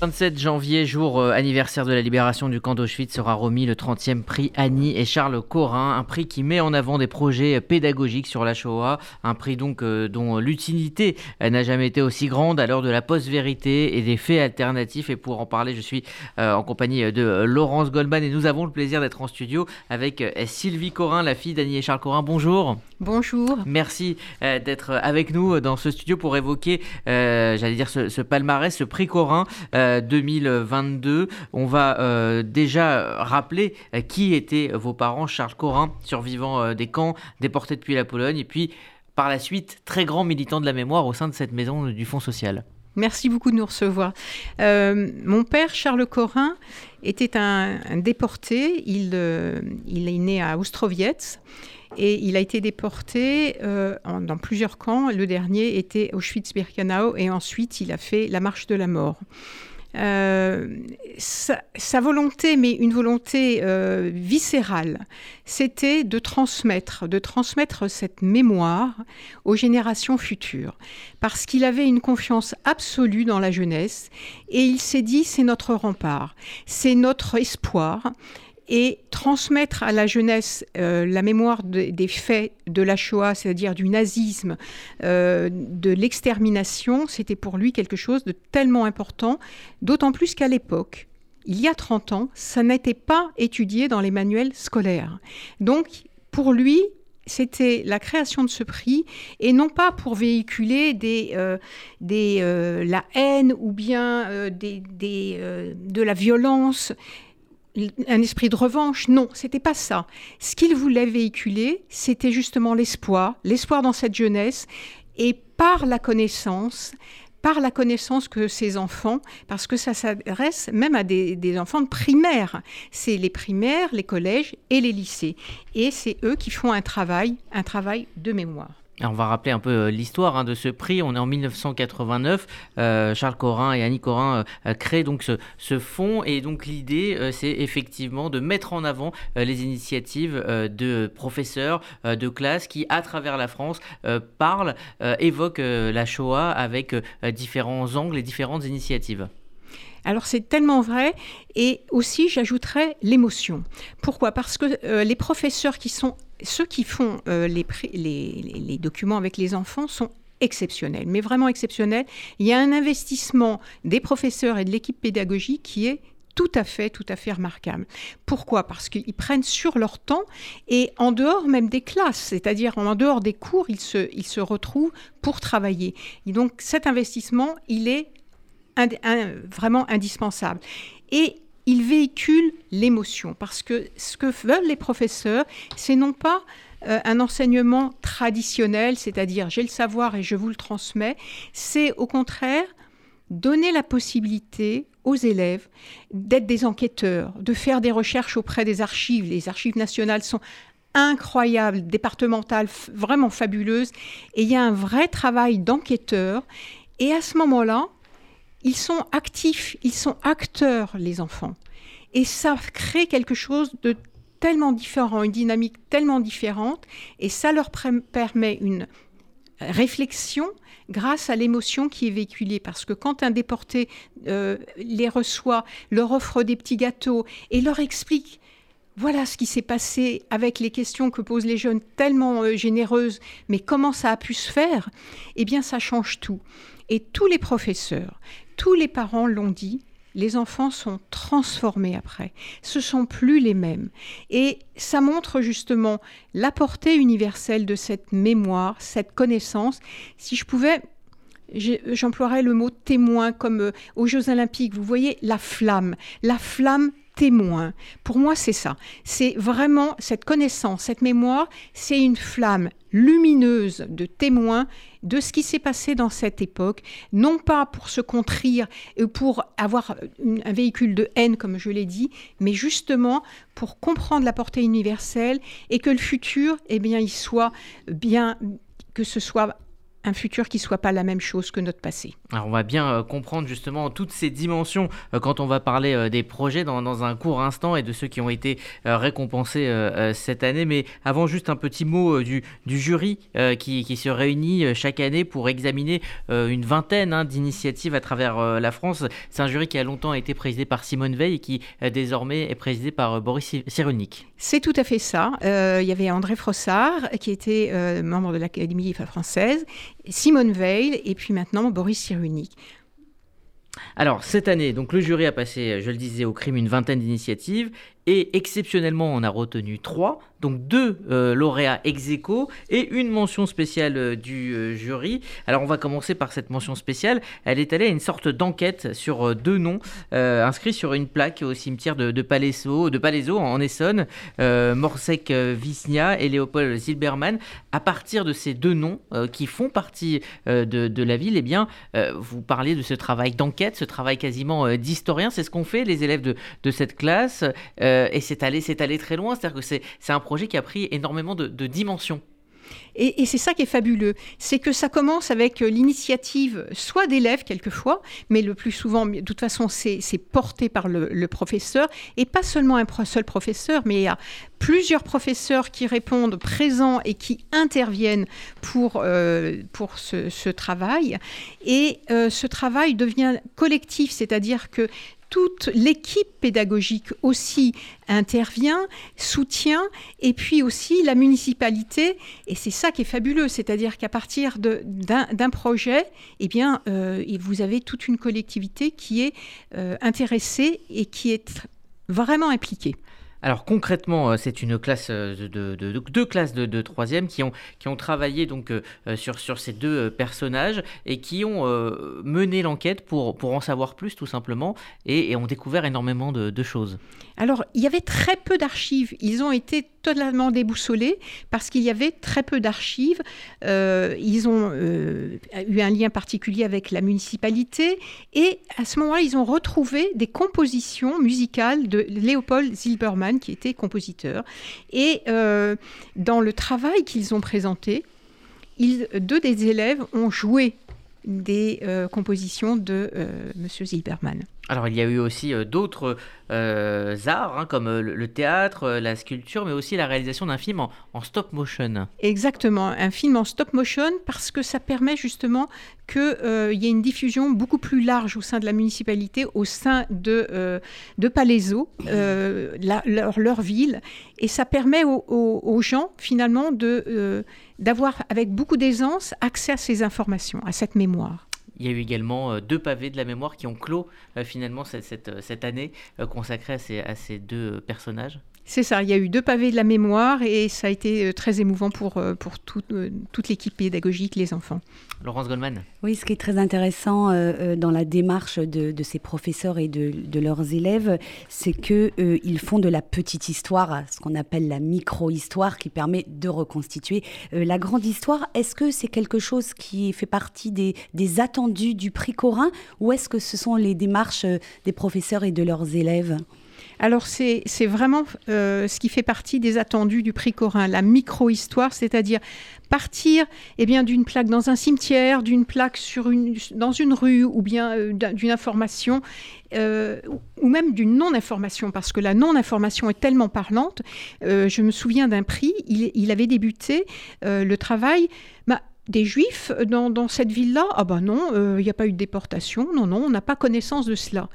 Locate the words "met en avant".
6.44-6.98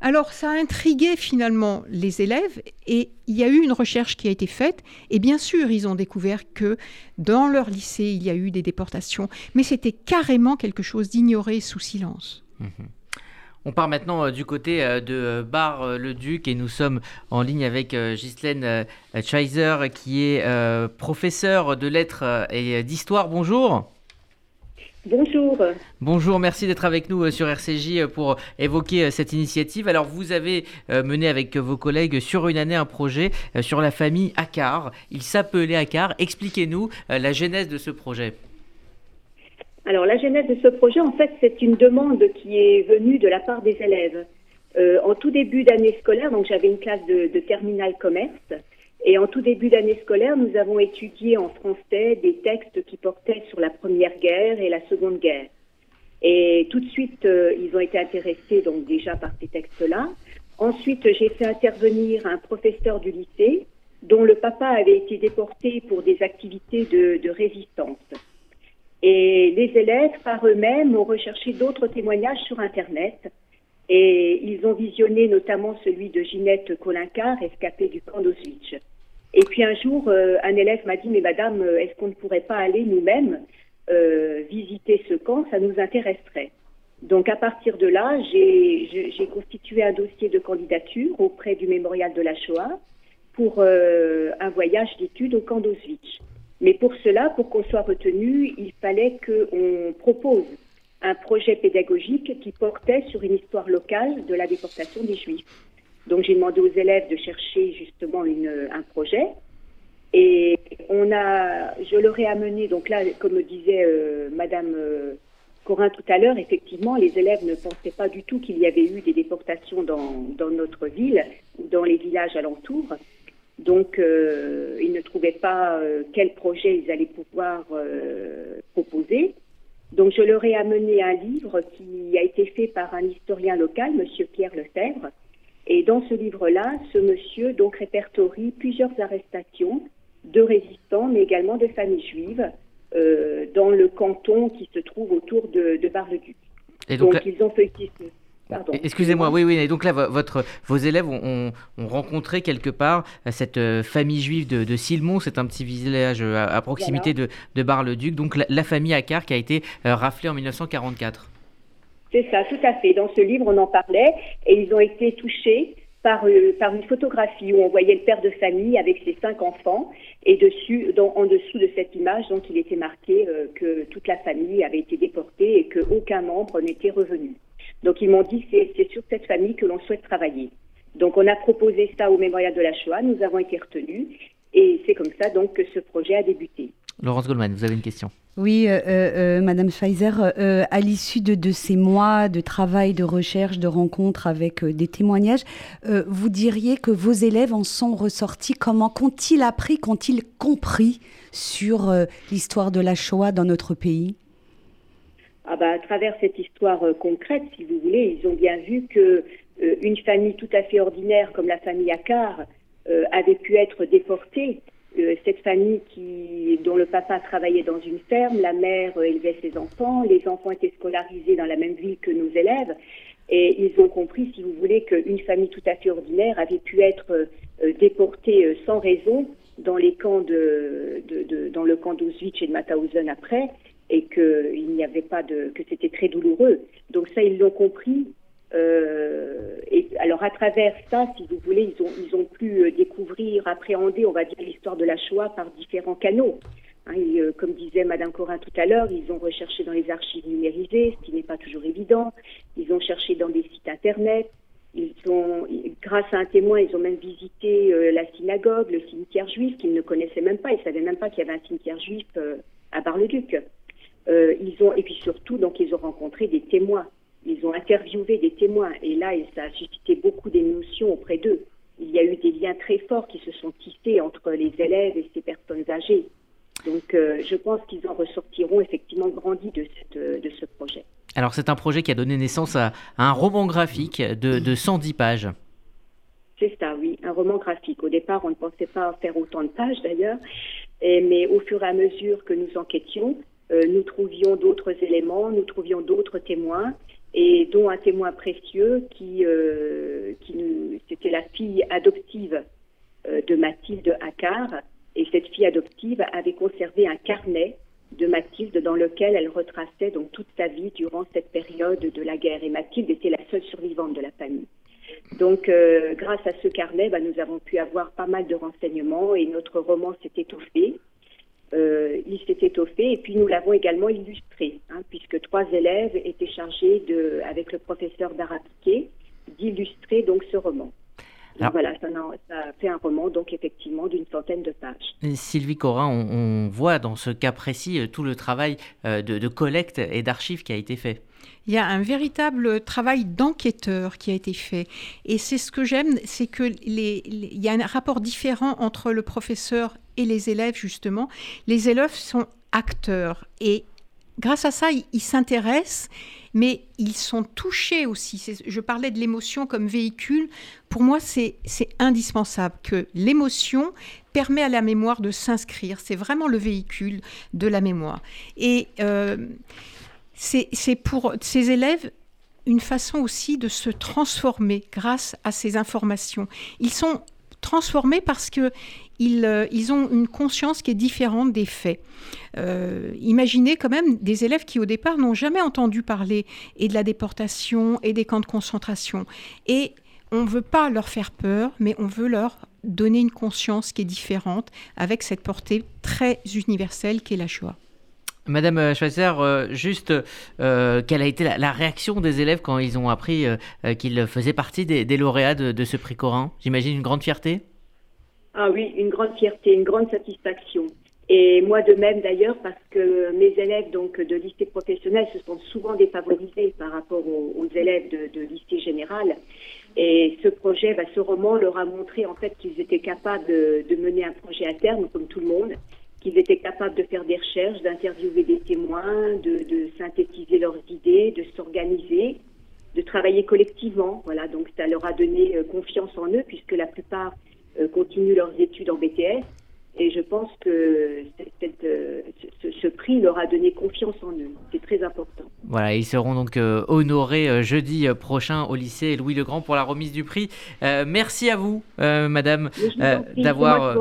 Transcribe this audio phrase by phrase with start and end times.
[0.00, 4.28] Alors ça a intrigué finalement les élèves et il y a eu une recherche qui
[4.28, 6.78] a été faite et bien sûr ils ont découvert que
[7.18, 11.60] dans leur lycée il y a eu des déportations, mais c'était carrément quelque chose d'ignoré
[11.60, 12.44] sous silence.
[12.58, 12.88] Mhm.
[13.66, 17.00] On part maintenant euh, du côté euh, de Bar-le-Duc et nous sommes
[17.30, 18.86] en ligne avec Ghislaine
[19.22, 20.44] Scheiser qui est
[20.96, 23.28] professeure de lettres et d'histoire.
[23.28, 23.92] Bonjour.
[25.06, 25.56] Bonjour.
[26.02, 29.88] Bonjour, merci d'être avec nous euh, sur RCJ euh, pour évoquer euh, cette initiative.
[29.88, 33.30] Alors, vous avez mené avec vos collègues sur une année un projet
[33.62, 34.90] sur la famille Akar.
[35.10, 36.14] Il s'appelait Akar.
[36.18, 38.34] Expliquez-nous la genèse de ce projet.
[39.86, 43.28] Alors, la genèse de ce projet, en fait, c'est une demande qui est venue de
[43.28, 44.26] la part des élèves.
[45.04, 48.52] en tout début d'année scolaire, donc j'avais une classe de, de terminale commerce,
[49.04, 53.42] Et en tout début d'année scolaire, nous avons étudié en français des textes qui portaient
[53.48, 55.46] sur la Première Guerre et la Seconde Guerre.
[56.22, 60.08] Et tout de suite, euh, ils ont été intéressés donc déjà par ces textes-là.
[60.58, 63.66] Ensuite, j'ai fait intervenir un professeur du lycée
[64.02, 67.98] dont le papa avait été déporté pour des activités de, de résistance.
[69.02, 73.32] Et les élèves, par eux-mêmes, ont recherché d'autres témoignages sur Internet.
[73.92, 78.76] Et ils ont visionné notamment celui de Ginette Kolinkar, escapée du camp d'Auschwitz.
[79.34, 82.14] Et puis un jour, euh, un élève m'a dit, mais madame, euh, est-ce qu'on ne
[82.14, 83.40] pourrait pas aller nous-mêmes
[83.90, 85.44] euh, visiter ce camp?
[85.50, 86.52] Ça nous intéresserait.
[87.02, 92.22] Donc à partir de là, j'ai constitué un dossier de candidature auprès du mémorial de
[92.22, 92.78] la Shoah
[93.32, 96.18] pour un voyage d'études au camp d'Auschwitz.
[96.60, 100.44] Mais pour cela, pour qu'on soit retenu, il fallait qu'on propose
[101.02, 105.44] un projet pédagogique qui portait sur une histoire locale de la déportation des Juifs.
[106.06, 109.26] Donc j'ai demandé aux élèves de chercher justement une, un projet.
[110.12, 115.14] Et on a, je leur ai amené, donc là, comme disait euh, Madame euh,
[115.64, 118.84] Corin tout à l'heure, effectivement, les élèves ne pensaient pas du tout qu'il y avait
[118.84, 121.24] eu des déportations dans, notre ville
[121.70, 122.96] dans les villages alentours.
[123.58, 129.34] Donc, euh, ils ne trouvaient pas euh, quel projet ils allaient pouvoir euh, proposer.
[129.92, 133.92] Donc, je leur ai amené un livre qui a été fait par un historien local,
[133.94, 135.10] Monsieur Pierre Lefebvre.
[135.66, 139.82] Et dans ce livre-là, ce monsieur donc répertorie plusieurs arrestations
[140.24, 142.50] de résistants, mais également de familles juives,
[142.94, 146.36] euh, dans le canton qui se trouve autour de, de Bar-le-Duc.
[146.88, 148.04] Et donc, Donc, ils ont feuilleté ce-.
[148.82, 149.56] Excusez-moi, oui, oui.
[149.56, 153.56] Et donc là, vo- votre, vos élèves ont, ont- ont rencontré quelque part euh, cette
[153.56, 155.20] euh, famille juive de, de Silmon.
[155.20, 158.14] C'est un petit village euh, à, à proximité de, de Bar-le-Duc.
[158.14, 161.28] Donc la, la famille Accard qui a été raflée en 1944.
[162.12, 162.92] C'est ça, tout à fait.
[162.94, 164.12] Dans ce livre, on en parlait
[164.46, 168.20] et ils ont été touchés par, euh, par une photographie où on voyait le père
[168.22, 169.92] de famille avec ses cinq enfants
[170.24, 174.08] et dessus, dans- en dessous de cette image, donc il était marqué euh, que toute
[174.08, 177.32] la famille avait été déportée et qu'aucun membre n'était revenu.
[177.82, 180.50] Donc ils m'ont dit c'est c'est sur cette famille que l'on souhaite travailler.
[180.94, 184.06] Donc on a proposé ça au mémorial de la Shoah, nous avons été retenus
[184.52, 186.72] et c'est comme ça donc que ce projet a débuté.
[187.02, 188.10] Laurence Goldman, vous avez une question.
[188.36, 193.02] Oui, euh, euh, Madame Schweizer, euh, à l'issue de, de ces mois de travail, de
[193.02, 195.42] recherche, de rencontres avec euh, des témoignages,
[195.86, 198.88] euh, vous diriez que vos élèves en sont ressortis comment?
[198.88, 201.00] Qu'ont-ils appris, qu'ont-ils compris
[201.32, 204.14] sur euh, l'histoire de la Shoah dans notre pays?
[205.52, 208.82] Ah bah, à travers cette histoire euh, concrète, si vous voulez, ils ont bien vu
[208.88, 209.24] que
[209.60, 212.44] euh, une famille tout à fait ordinaire comme la famille Accard
[212.88, 214.60] euh, avait pu être déportée.
[215.24, 215.80] Cette famille
[216.64, 220.72] dont le papa travaillait dans une ferme, la mère élevait ses enfants, les enfants étaient
[220.78, 222.74] scolarisés dans la même ville que nos élèves.
[223.28, 226.80] Et ils ont compris, si vous voulez, qu'une famille tout à fait ordinaire avait pu
[226.80, 227.28] être
[227.78, 229.28] déportée sans raison
[229.58, 231.02] dans les camps de
[231.52, 233.48] dans le camp d'Auschwitz et de Mauthausen après,
[233.90, 236.60] et que il n'y avait pas de, que c'était très douloureux.
[236.90, 238.06] Donc ça, ils l'ont compris.
[238.52, 242.70] Euh, et alors à travers ça, si vous voulez, ils ont ils ont pu euh,
[242.70, 246.38] découvrir, appréhender, on va dire, l'histoire de la Shoah par différents canaux.
[246.86, 250.26] Hein, euh, comme disait Madame Corin tout à l'heure, ils ont recherché dans les archives
[250.26, 252.12] numérisées, ce qui n'est pas toujours évident.
[252.56, 254.30] Ils ont cherché dans des sites internet.
[254.72, 255.48] Ils ont,
[255.82, 259.80] grâce à un témoin, ils ont même visité la synagogue, le cimetière juif qu'ils ne
[259.80, 260.52] connaissaient même pas.
[260.52, 262.06] Ils savaient même pas qu'il y avait un cimetière juif
[262.70, 263.36] à Bar-le-Duc.
[264.10, 266.86] Euh, ils ont et puis surtout, donc ils ont rencontré des témoins.
[267.26, 271.44] Ils ont interviewé des témoins et là, ça a suscité beaucoup d'émotions auprès d'eux.
[271.78, 274.96] Il y a eu des liens très forts qui se sont tissés entre les élèves
[274.96, 276.06] et ces personnes âgées.
[276.66, 280.84] Donc, euh, je pense qu'ils en ressortiront effectivement grandis de, cette, de ce projet.
[281.14, 284.54] Alors c'est un projet qui a donné naissance à, à un roman graphique de, de
[284.54, 285.28] 110 pages.
[286.38, 287.82] C'est ça, oui, un roman graphique.
[287.82, 290.18] Au départ, on ne pensait pas faire autant de pages d'ailleurs,
[290.80, 295.42] mais au fur et à mesure que nous enquêtions, euh, nous trouvions d'autres éléments, nous
[295.42, 296.74] trouvions d'autres témoins,
[297.14, 302.42] et dont un témoin précieux qui, euh, qui c'était la fille adoptive
[303.08, 304.62] euh, de Mathilde Accard,
[304.96, 307.56] et cette fille adoptive avait conservé un carnet
[307.92, 312.16] de Mathilde dans lequel elle retraçait donc toute sa vie durant cette période de la
[312.16, 312.42] guerre.
[312.44, 314.46] Et Mathilde était la seule survivante de la famille.
[315.18, 319.14] Donc, euh, grâce à ce carnet, bah, nous avons pu avoir pas mal de renseignements
[319.16, 320.76] et notre roman s'est étoffé.
[321.52, 326.30] Euh, il s'est étoffé et puis nous l'avons également illustré, hein, puisque trois élèves étaient
[326.30, 328.88] chargés, de, avec le professeur d'art appliqué,
[329.38, 330.72] d'illustrer donc ce roman.
[331.40, 334.94] Alors- voilà, ça, a fait un roman donc effectivement d'une centaine de pages.
[335.14, 339.18] Sylvie Corin, on, on voit dans ce cas précis euh, tout le travail euh, de,
[339.18, 341.02] de collecte et d'archives qui a été fait.
[341.46, 344.68] Il y a un véritable travail d'enquêteur qui a été fait.
[345.04, 348.92] Et c'est ce que j'aime, c'est que les, il y a un rapport différent entre
[348.92, 351.08] le professeur et les élèves, justement.
[351.46, 353.64] Les élèves sont acteurs et
[354.18, 355.88] grâce à ça, ils s'intéressent
[356.34, 358.38] mais ils sont touchés aussi.
[358.46, 360.28] Je parlais de l'émotion comme véhicule.
[360.68, 361.36] Pour moi, c'est
[361.78, 363.72] indispensable que l'émotion
[364.12, 365.80] permet à la mémoire de s'inscrire.
[365.80, 367.00] C'est vraiment le véhicule
[367.34, 368.00] de la mémoire.
[368.36, 369.16] Et euh,
[370.20, 371.90] c'est pour ces élèves
[372.46, 376.28] une façon aussi de se transformer grâce à ces informations.
[376.58, 377.02] Ils sont
[377.40, 378.50] transformés parce que
[379.00, 381.80] euh, ils, ont une conscience qui est différente des faits.
[382.36, 386.74] Euh, imaginez quand même des élèves qui au départ n'ont jamais entendu parler et de
[386.74, 389.06] la déportation et des camps de concentration.
[389.46, 389.74] Et
[390.12, 393.82] on ne veut pas leur faire peur, mais on veut leur donner une conscience qui
[393.82, 397.56] est différente avec cette portée très universelle qu'est la Shoah.
[398.30, 399.12] Madame euh, Schweitzer,
[399.50, 399.92] juste
[400.38, 403.26] quelle a été la, réaction des élèves quand ils ont appris
[403.78, 406.32] qu'ils faisaient partie des, lauréats de, de ce prix Corin?
[406.40, 407.42] J'imagine une grande fierté?
[408.34, 410.66] Ah oui, une grande fierté, une grande satisfaction.
[411.12, 415.40] Et moi de même d'ailleurs, parce que mes élèves donc de lycée professionnel se sont
[415.50, 419.16] souvent défavorisés par rapport aux, élèves de, lycée général.
[419.76, 423.76] Et ce projet, bah, ce roman leur a montré en fait qu'ils étaient capables de,
[423.76, 425.54] mener un projet à terme, comme tout le monde,
[426.00, 431.12] qu'ils étaient capables de faire des recherches, d'interviewer des témoins, de, de synthétiser leurs idées,
[431.16, 432.16] de s'organiser,
[432.74, 434.02] de travailler collectivement.
[434.04, 437.12] Voilà, donc ça leur a donné euh, confiance en eux, puisque la plupart
[437.58, 439.24] euh, continuent leurs études en BTS.
[439.78, 441.04] Et je pense que
[441.64, 442.02] euh,
[442.60, 444.30] ce, prix leur a donné confiance en eux.
[444.52, 445.24] C'est très important.
[445.44, 449.62] Voilà, ils seront donc euh, honorés jeudi prochain au lycée Louis le Grand pour la
[449.62, 450.28] remise du prix.
[450.60, 452.50] merci à vous, Madame,
[453.16, 453.76] d'avoir.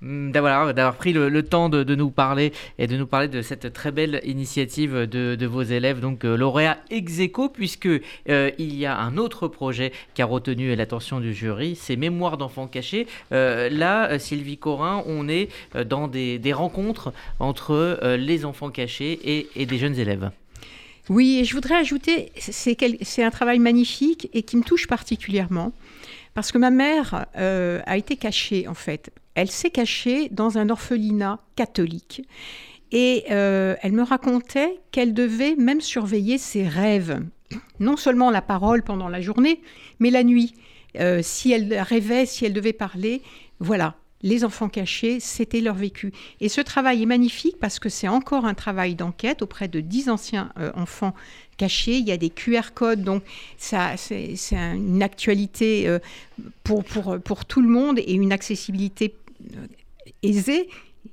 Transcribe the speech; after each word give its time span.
Mm, 0.00 0.30
d'avoir 0.30 0.94
pris 0.94 1.12
le, 1.12 1.42
temps 1.42 1.68
de, 1.68 1.94
nous 1.96 2.10
parler 2.10 2.52
et 2.78 2.86
de 2.86 2.96
nous 2.96 3.06
parler 3.06 3.26
de 3.26 3.42
cette 3.42 3.72
très 3.72 3.90
belle 3.90 4.20
initiative 4.24 4.94
de, 5.06 5.46
vos 5.46 5.62
élèves, 5.62 5.98
donc 5.98 6.24
euh, 6.24 6.36
lauréats 6.36 6.78
ex 6.90 7.18
aequo, 7.18 7.48
puisque 7.48 7.88
euh, 8.28 8.50
il 8.58 8.76
y 8.76 8.86
a 8.86 8.96
un 8.96 9.16
autre 9.16 9.48
projet 9.48 9.92
qui 10.14 10.22
a 10.22 10.26
retenu 10.26 10.74
l'attention 10.76 11.18
du 11.18 11.34
jury, 11.34 11.74
c'est 11.74 11.96
Mémoire 11.96 12.36
d'enfants 12.36 12.68
cachés. 12.68 13.08
Euh, 13.32 13.68
là, 13.70 14.18
Sylvie 14.20 14.56
Corin, 14.56 15.02
on 15.06 15.28
est 15.28 15.48
dans 15.86 16.06
des, 16.06 16.40
rencontres 16.52 17.12
entre 17.40 18.00
les 18.16 18.44
enfants 18.44 18.70
cachés 18.70 19.18
et, 19.24 19.48
et 19.56 19.66
des 19.66 19.78
jeunes 19.78 19.98
élèves. 19.98 20.30
Oui, 21.08 21.38
et 21.40 21.44
je 21.44 21.54
voudrais 21.54 21.74
ajouter, 21.74 22.32
c'est 22.38 23.22
un 23.22 23.30
travail 23.30 23.58
magnifique 23.58 24.30
et 24.32 24.42
qui 24.42 24.56
me 24.56 24.62
touche 24.62 24.86
particulièrement. 24.86 25.72
Parce 26.34 26.52
que 26.52 26.58
ma 26.58 26.70
mère 26.70 27.26
a 27.34 27.96
été 27.96 28.16
cachée, 28.16 28.66
en 28.68 28.74
fait. 28.74 29.10
Elle 29.38 29.52
s'est 29.52 29.70
cachée 29.70 30.28
dans 30.30 30.58
un 30.58 30.68
orphelinat 30.68 31.38
catholique. 31.54 32.22
Et 32.90 33.24
euh, 33.30 33.76
elle 33.82 33.92
me 33.92 34.02
racontait 34.02 34.80
qu'elle 34.90 35.14
devait 35.14 35.54
même 35.54 35.80
surveiller 35.80 36.38
ses 36.38 36.66
rêves. 36.66 37.22
Non 37.78 37.96
seulement 37.96 38.32
la 38.32 38.42
parole 38.42 38.82
pendant 38.82 39.08
la 39.08 39.20
journée, 39.20 39.62
mais 40.00 40.10
la 40.10 40.24
nuit. 40.24 40.54
Euh, 40.98 41.20
si 41.22 41.52
elle 41.52 41.72
rêvait, 41.72 42.26
si 42.26 42.46
elle 42.46 42.52
devait 42.52 42.72
parler, 42.72 43.22
voilà, 43.60 43.94
les 44.22 44.44
enfants 44.44 44.68
cachés, 44.68 45.20
c'était 45.20 45.60
leur 45.60 45.76
vécu. 45.76 46.12
Et 46.40 46.48
ce 46.48 46.60
travail 46.60 47.04
est 47.04 47.06
magnifique 47.06 47.58
parce 47.60 47.78
que 47.78 47.88
c'est 47.88 48.08
encore 48.08 48.44
un 48.44 48.54
travail 48.54 48.96
d'enquête 48.96 49.40
auprès 49.40 49.68
de 49.68 49.78
dix 49.78 50.08
anciens 50.08 50.50
euh, 50.58 50.72
enfants 50.74 51.14
cachés. 51.58 51.98
Il 51.98 52.08
y 52.08 52.12
a 52.12 52.16
des 52.16 52.30
QR 52.30 52.72
codes, 52.74 53.04
donc 53.04 53.22
ça, 53.56 53.96
c'est, 53.96 54.34
une 54.50 55.00
actualité 55.00 55.96
pour, 56.64 56.82
pour, 56.82 57.20
pour 57.20 57.44
tout 57.44 57.62
le 57.62 57.68
monde 57.68 58.00
et 58.00 58.14
une 58.14 58.32
accessibilité 58.32 59.14
aisé. 60.22 60.68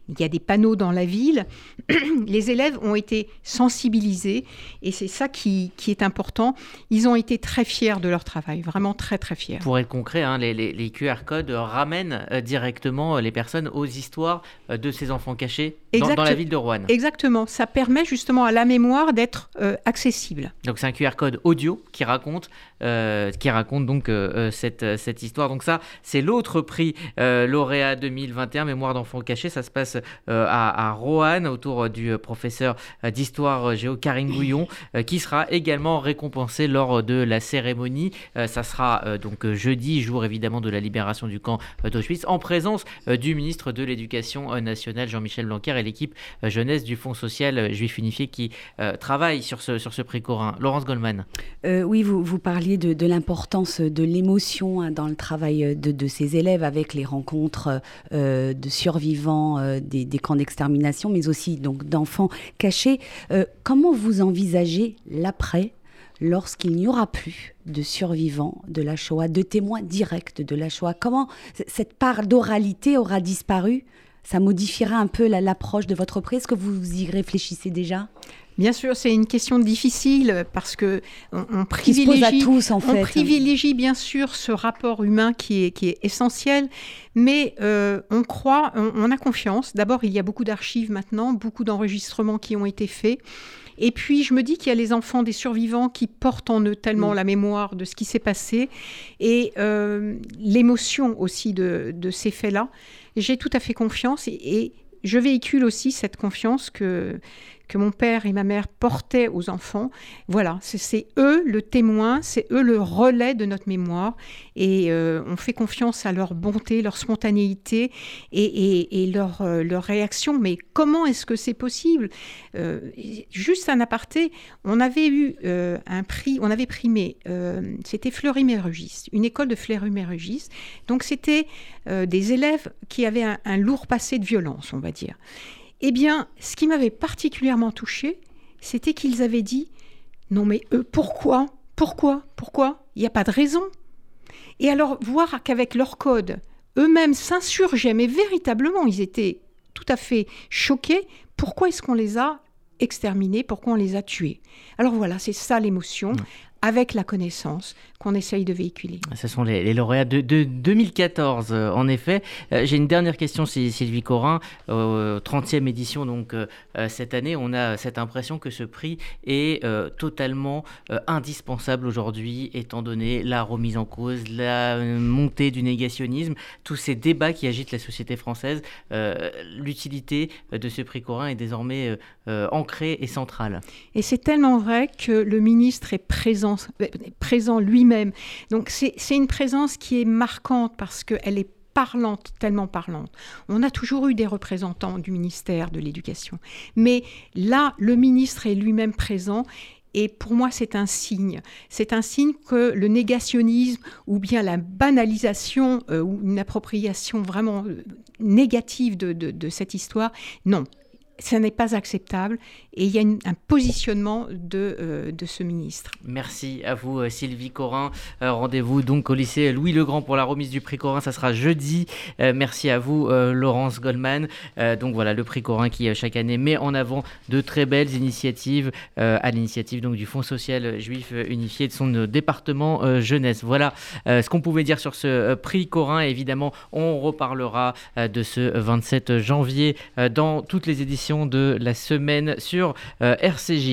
Il 0.09 0.19
y 0.19 0.23
a 0.23 0.29
des 0.29 0.39
panneaux 0.39 0.75
dans 0.75 0.91
la 0.91 1.05
ville. 1.05 1.45
Les 2.27 2.51
élèves 2.51 2.77
ont 2.81 2.95
été 2.95 3.27
sensibilisés 3.43 4.45
et 4.81 4.91
c'est 4.91 5.07
ça 5.07 5.27
qui, 5.27 5.71
est 5.87 6.01
important. 6.01 6.55
Ils 6.89 7.07
ont 7.07 7.15
été 7.15 7.37
très 7.37 7.65
fiers 7.65 7.99
de 8.01 8.09
leur 8.09 8.23
travail, 8.23 8.61
vraiment 8.61 8.93
très 8.93 9.17
très 9.17 9.35
fiers. 9.35 9.59
Pour 9.59 9.77
être 9.79 9.87
concret, 9.87 10.23
hein, 10.23 10.37
les, 10.37 10.89
QR 10.91 11.25
codes 11.25 11.49
ramènent 11.49 12.25
euh, 12.31 12.41
directement 12.41 13.17
euh, 13.17 13.21
les 13.21 13.31
personnes 13.31 13.67
aux 13.67 13.85
histoires 13.85 14.41
euh, 14.69 14.77
de 14.77 14.91
ces 14.91 15.11
enfants 15.11 15.35
cachés 15.35 15.77
dans, 15.93 16.15
la 16.15 16.33
ville 16.33 16.49
de 16.49 16.55
Rouen. 16.55 16.81
Exactement, 16.87 17.45
ça 17.47 17.67
permet 17.67 18.05
justement 18.05 18.45
à 18.45 18.51
la 18.51 18.65
mémoire 18.65 19.13
d'être 19.13 19.49
accessible. 19.85 20.53
Donc 20.65 20.77
c'est 20.77 20.87
un 20.87 20.91
QR 20.91 21.11
code 21.15 21.39
audio 21.43 21.81
qui 21.93 22.03
raconte 22.03 22.49
euh, 22.83 23.31
qui 23.31 23.49
raconte 23.49 23.85
donc 23.85 24.09
euh, 24.09 24.51
cette, 24.51 24.97
cette 24.97 25.23
histoire. 25.23 25.47
Donc 25.47 25.63
ça, 25.63 25.79
c'est 26.03 26.21
l'autre 26.21 26.59
prix 26.59 26.93
lauréat 27.17 27.95
2021, 27.95 28.65
Mémoire 28.65 28.93
d'enfants 28.93 29.21
cachés. 29.21 29.49
Ça 29.49 29.63
se 29.63 29.71
passe 29.71 29.84
à, 30.27 30.89
à, 30.89 30.91
Roanne 30.93 31.47
autour 31.47 31.89
du 31.89 32.17
professeur 32.17 32.75
d'histoire 33.03 33.75
géo 33.75 33.95
Karine 33.95 34.31
Gouillon, 34.31 34.67
qui 35.05 35.19
sera 35.19 35.49
également 35.51 35.99
récompensé 35.99 36.67
lors 36.67 37.03
de 37.03 37.15
la 37.15 37.39
cérémonie. 37.39 38.11
ça 38.35 38.63
sera 38.63 39.17
donc 39.17 39.51
jeudi, 39.53 40.01
jour 40.01 40.25
évidemment 40.25 40.61
de 40.61 40.69
la 40.69 40.79
libération 40.79 41.27
du 41.27 41.39
camp 41.39 41.59
d'Auschwitz, 41.83 42.25
en 42.27 42.39
présence 42.39 42.85
du 43.07 43.35
ministre 43.35 43.71
de 43.71 43.83
l'Éducation 43.83 44.59
nationale 44.61 45.09
Jean-Michel 45.09 45.45
Blanquer 45.45 45.77
et 45.77 45.83
l'équipe 45.83 46.15
jeunesse 46.43 46.83
du 46.83 46.95
Fonds 46.95 47.13
social 47.13 47.73
juif 47.73 47.97
unifié 47.97 48.27
qui 48.27 48.51
travaille 48.99 49.43
sur 49.43 49.61
ce, 49.61 49.77
sur 49.77 49.93
ce 49.93 50.01
prix 50.01 50.21
Corin. 50.21 50.55
Laurence 50.59 50.85
Goldman. 50.85 51.25
oui, 51.63 52.03
vous, 52.03 52.23
vous 52.23 52.39
parliez 52.39 52.77
de, 52.77 53.05
l'importance 53.05 53.81
de 53.81 54.03
l'émotion 54.03 54.81
hein, 54.81 54.91
dans 54.91 55.07
le 55.07 55.15
travail 55.15 55.75
de, 55.75 56.07
ces 56.07 56.37
élèves 56.37 56.63
avec 56.63 56.93
les 56.93 57.05
rencontres 57.05 57.81
euh, 58.13 58.53
de 58.53 58.69
survivants 58.69 59.57
euh, 59.65 59.79
des, 59.81 60.19
camps 60.19 60.35
d'extermination, 60.35 61.09
mais 61.09 61.27
aussi 61.27 61.57
donc 61.57 61.85
d'enfants 61.85 62.29
cachés. 62.57 62.99
Euh, 63.31 63.45
comment 63.63 63.91
vous 63.91 64.21
envisagez 64.21 64.95
l'après 65.09 65.73
lorsqu'il 66.21 66.75
n'y 66.75 66.87
aura 66.87 67.07
plus 67.07 67.55
de 67.65 67.81
survivants 67.81 68.61
de 68.67 68.81
la 68.81 68.95
Shoah, 68.95 69.27
de 69.27 69.41
témoins 69.41 69.81
directs 69.81 70.41
de 70.41 70.55
la 70.55 70.69
Shoah? 70.69 70.93
Comment 70.93 71.27
cette 71.67 71.93
part 71.93 72.25
d'oralité 72.25 72.97
aura 72.97 73.19
disparu? 73.19 73.85
Ça 74.23 74.39
modifiera 74.39 74.97
un 74.97 75.07
peu 75.07 75.27
l'approche 75.27 75.85
de 75.85 75.93
votre 75.93 76.19
prix 76.19 76.37
Est-ce 76.37 76.47
que 76.47 76.55
vous 76.55 76.93
y 76.93 77.05
réfléchissez 77.05 77.69
déjà? 77.69 78.07
Bien 78.57 78.71
sûr, 78.71 78.95
c'est 78.95 79.13
une 79.13 79.25
question 79.25 79.59
difficile 79.59 80.45
parce 80.53 80.77
que 80.77 81.01
on, 81.33 81.65
privilégie, 81.65 82.39
tous, 82.39 82.71
en 82.71 82.79
fait. 82.79 82.91
on 82.91 83.01
privilégie 83.01 83.73
bien 83.73 83.93
sûr 83.93 84.33
ce 84.33 84.53
rapport 84.53 85.03
humain 85.03 85.33
qui 85.33 85.65
est, 85.65 85.71
qui 85.71 85.89
est 85.89 85.97
essentiel, 86.03 86.69
mais 87.15 87.53
euh, 87.59 88.01
on 88.11 88.23
croit, 88.23 88.71
on, 88.75 89.11
a 89.11 89.17
confiance. 89.17 89.75
D'abord, 89.75 90.05
il 90.05 90.13
y 90.13 90.19
a 90.19 90.23
beaucoup 90.23 90.45
d'archives 90.45 90.89
maintenant, 90.89 91.33
beaucoup 91.33 91.65
d'enregistrements 91.65 92.37
qui 92.37 92.55
ont 92.55 92.65
été 92.65 92.87
faits. 92.87 93.19
Et 93.77 93.91
puis, 93.91 94.23
je 94.23 94.33
me 94.33 94.41
dis 94.41 94.57
qu'il 94.57 94.67
y 94.67 94.71
a 94.71 94.75
les 94.75 94.93
enfants 94.93 95.21
des 95.21 95.33
survivants 95.33 95.89
qui 95.89 96.07
portent 96.07 96.49
en 96.49 96.61
eux 96.61 96.77
tellement 96.77 97.11
mm. 97.11 97.15
la 97.15 97.23
mémoire 97.25 97.75
de 97.75 97.83
ce 97.83 97.93
qui 97.93 98.05
s'est 98.05 98.19
passé 98.19 98.69
et 99.19 99.51
euh, 99.57 100.15
l'émotion 100.39 101.19
aussi 101.19 101.51
de, 101.51 101.91
de 101.93 102.09
ces 102.09 102.31
faits-là. 102.31 102.69
J'ai 103.17 103.35
tout 103.35 103.49
à 103.51 103.59
fait 103.59 103.73
confiance 103.73 104.29
et, 104.29 104.39
et 104.41 104.73
je 105.03 105.19
véhicule 105.19 105.63
aussi 105.63 105.91
cette 105.91 106.15
confiance 106.17 106.69
que 106.69 107.19
que 107.67 107.77
mon 107.77 107.91
père 107.91 108.25
et 108.25 108.33
ma 108.33 108.43
mère 108.43 108.67
portaient 108.67 109.27
aux 109.27 109.49
enfants. 109.49 109.91
Voilà, 110.27 110.59
c'est 110.61 111.07
eux 111.17 111.43
le 111.45 111.61
témoin, 111.61 112.21
c'est 112.21 112.47
eux 112.51 112.61
le 112.61 112.79
relais 112.79 113.33
de 113.33 113.45
notre 113.45 113.67
mémoire. 113.67 114.15
Et 114.55 114.91
euh, 114.91 115.23
on 115.27 115.35
fait 115.35 115.53
confiance 115.53 116.05
à 116.05 116.11
leur 116.11 116.33
bonté, 116.33 116.81
leur 116.81 116.97
spontanéité 116.97 117.91
et, 118.31 119.11
leur, 119.13 119.41
euh, 119.41 119.63
leur, 119.63 119.83
réaction. 119.83 120.37
Mais 120.37 120.57
comment 120.73 121.05
est-ce 121.05 121.25
que 121.25 121.35
c'est 121.35 121.53
possible? 121.53 122.09
Euh, 122.55 122.91
Juste 123.31 123.69
un 123.69 123.79
aparté, 123.79 124.31
on 124.63 124.79
avait 124.79 125.07
eu 125.07 125.35
un 125.43 126.03
prix, 126.03 126.39
on 126.41 126.49
avait 126.49 126.65
primé, 126.65 127.17
c'était 127.83 128.11
Fleury-Mérogis, 128.11 129.05
une 129.11 129.25
école 129.25 129.47
de 129.47 129.55
Fleury-Mérogis. 129.55 130.47
Donc 130.87 131.03
c'était 131.03 131.47
des 131.85 132.33
élèves 132.33 132.71
qui 132.89 133.05
avaient 133.05 133.23
un 133.23 133.57
lourd 133.57 133.87
passé 133.87 134.19
de 134.19 134.25
violence, 134.25 134.73
on 134.73 134.79
va 134.79 134.91
dire. 134.91 135.15
Eh 135.87 135.91
bien, 135.91 136.27
ce 136.39 136.55
qui 136.55 136.65
m'avait 136.65 136.89
particulièrement 136.89 137.71
touché, 137.71 138.19
c'était 138.59 138.95
qu'ils 138.95 139.21
avaient 139.21 139.43
dit 139.43 139.69
Non, 140.31 140.43
mais 140.43 140.61
eux, 140.73 140.83
pourquoi 140.83 141.45
Pourquoi 141.75 142.23
Pourquoi 142.35 142.87
Il 142.95 143.01
n'y 143.01 143.05
a 143.05 143.11
pas 143.11 143.23
de 143.23 143.29
raison. 143.29 143.61
Et 144.59 144.71
alors, 144.71 144.97
voir 145.03 145.43
qu'avec 145.43 145.75
leur 145.75 145.99
code, 145.99 146.37
eux-mêmes 146.75 147.13
s'insurgeaient, 147.13 147.93
mais 147.93 148.07
véritablement, 148.07 148.87
ils 148.87 148.99
étaient 148.99 149.41
tout 149.75 149.85
à 149.87 149.95
fait 149.95 150.25
choqués. 150.49 151.07
Pourquoi 151.37 151.67
est-ce 151.67 151.83
qu'on 151.83 151.93
les 151.93 152.17
a 152.17 152.39
exterminés 152.79 153.43
Pourquoi 153.43 153.73
on 153.73 153.75
les 153.75 153.95
a 153.95 154.01
tués 154.01 154.41
Alors 154.79 154.93
voilà, 154.93 155.19
c'est 155.19 155.33
ça 155.33 155.59
l'émotion 155.59 156.13
avec 156.65 156.95
la 156.95 157.03
connaissance 157.03 157.75
qu'on 157.99 158.15
essaye 158.15 158.43
de 158.43 158.51
véhiculer. 158.51 158.99
Ce 159.13 159.27
sont 159.27 159.43
les, 159.43 159.71
lauréats 159.75 160.03
de, 160.03 160.21
2014, 160.21 161.49
euh, 161.51 161.69
en 161.71 161.87
effet. 161.87 162.23
Euh, 162.51 162.65
j'ai 162.65 162.75
une 162.75 162.87
dernière 162.87 163.17
question, 163.17 163.45
Sylvie 163.45 164.01
Corin. 164.01 164.39
30e 164.67 165.67
édition, 165.67 166.07
donc 166.07 166.33
euh, 166.33 166.47
cette 166.89 167.13
année, 167.13 167.35
on 167.35 167.53
a 167.53 167.77
cette 167.77 167.99
impression 167.99 168.39
que 168.39 168.49
ce 168.49 168.63
prix 168.63 168.97
est 169.27 169.63
totalement 169.97 170.63
indispensable 171.07 171.85
aujourd'hui, 171.85 172.49
étant 172.53 172.81
donné 172.81 173.21
la 173.21 173.43
remise 173.43 173.77
en 173.77 173.85
cause, 173.85 174.27
la 174.29 174.77
montée 174.77 175.51
du 175.51 175.61
négationnisme, 175.61 176.33
tous 176.63 176.75
ces 176.75 176.95
débats 176.95 177.33
qui 177.33 177.47
agitent 177.47 177.71
la 177.71 177.79
société 177.79 178.15
française. 178.15 178.61
L'utilité 178.91 180.31
de 180.51 180.69
ce 180.69 180.81
prix 180.81 181.01
Corin 181.01 181.27
est 181.27 181.35
désormais 181.35 181.97
ancrée 182.27 182.97
et 182.99 183.07
centrale. 183.07 183.61
Et 183.93 184.01
c'est 184.01 184.17
tellement 184.17 184.57
vrai 184.57 184.87
que 184.87 185.11
le 185.11 185.39
ministre 185.39 185.93
est 185.93 186.05
présent 186.07 186.54
présent, 187.19 187.59
lui-même. 187.59 188.11
Donc 188.51 188.69
c'est 188.69 189.15
une 189.15 189.27
présence 189.27 189.77
qui 189.77 190.01
est 190.01 190.05
marquante 190.05 190.73
parce 190.77 191.03
qu'elle 191.03 191.37
est 191.37 191.49
parlante, 191.73 192.31
tellement 192.39 192.67
parlante. 192.67 193.11
On 193.49 193.61
a 193.61 193.69
toujours 193.69 194.07
eu 194.07 194.15
des 194.15 194.25
représentants 194.25 194.97
du 194.97 195.11
ministère 195.11 195.69
de 195.71 195.79
l'Éducation. 195.79 196.39
Mais 196.75 197.03
là, 197.35 197.73
le 197.77 197.95
ministre 197.95 198.47
est 198.47 198.55
lui-même 198.55 198.93
présent 198.93 199.43
et 199.93 200.09
pour 200.09 200.33
moi, 200.33 200.51
c'est 200.51 200.75
un 200.75 200.85
signe. 200.85 201.41
C'est 201.69 201.93
un 201.93 202.01
signe 202.01 202.33
que 202.47 202.71
le 202.71 202.87
négationnisme 202.87 203.81
ou 204.07 204.19
bien 204.19 204.41
la 204.41 204.57
banalisation 204.57 205.83
euh, 205.89 206.01
ou 206.01 206.19
une 206.21 206.39
appropriation 206.39 207.21
vraiment 207.21 207.63
euh, 207.65 207.83
négative 208.19 208.97
de, 208.97 209.13
de 209.13 209.49
cette 209.49 209.73
histoire, 209.73 210.11
non, 210.45 210.65
ce 211.19 211.35
n'est 211.35 211.51
pas 211.51 211.75
acceptable 211.75 212.37
et 212.73 212.85
il 212.85 212.91
y 212.91 212.99
a 212.99 213.01
un 213.01 213.33
positionnement 213.47 214.27
de, 214.29 214.75
euh, 214.79 215.11
de, 215.11 215.25
ce 215.25 215.43
ministre. 215.43 215.91
Merci 216.03 216.61
à 216.65 216.75
vous 216.75 216.99
euh, 216.99 217.09
Sylvie 217.09 217.51
Corin. 217.51 217.91
Euh, 218.21 218.31
rendez-vous 218.33 218.81
donc 218.81 219.09
au 219.09 219.13
lycée 219.13 219.53
Louis 219.53 219.71
Legrand 219.71 220.01
pour 220.01 220.17
la 220.17 220.25
remise 220.25 220.49
du 220.49 220.59
prix 220.61 220.77
Corin, 220.77 220.99
ça 220.99 221.11
sera 221.11 221.33
jeudi. 221.33 221.87
merci 222.19 222.69
à 222.69 222.79
vous 222.79 223.07
Laurence 223.09 223.79
Goldman. 223.79 224.27
donc 224.79 224.93
voilà 224.93 225.13
le 225.13 225.23
prix 225.23 225.41
Corin 225.41 225.69
qui 225.69 225.93
chaque 225.95 226.15
année 226.15 226.37
met 226.37 226.57
en 226.57 226.73
avant 226.73 227.03
de 227.29 227.41
très 227.41 227.65
belles 227.65 227.93
initiatives 227.93 228.71
à 228.97 229.31
l'initiative 229.31 229.81
donc 229.81 229.95
du 229.95 230.05
Fonds 230.05 230.21
social 230.21 230.79
juif 230.79 231.13
unifié 231.27 231.67
de 231.67 231.73
son 231.73 232.05
département 232.05 232.99
jeunesse. 233.01 233.43
Voilà 233.43 233.73
ce 234.05 234.27
qu'on 234.29 234.41
pouvait 234.41 234.63
dire 234.63 234.79
sur 234.79 234.95
ce 234.95 235.35
prix 235.35 235.67
Corin. 235.67 236.01
Évidemment, 236.01 236.53
on 236.71 236.99
reparlera 236.99 237.73
de 237.97 238.23
ce 238.23 238.57
27 238.57 239.19
janvier 239.19 239.75
dans 240.11 240.41
toutes 240.41 240.67
les 240.67 240.81
éditions 240.81 241.04
de 241.13 241.57
la 241.59 241.73
semaine 241.73 242.35
sur 242.39 242.73
euh, 243.01 243.15
RCJ. 243.19 243.63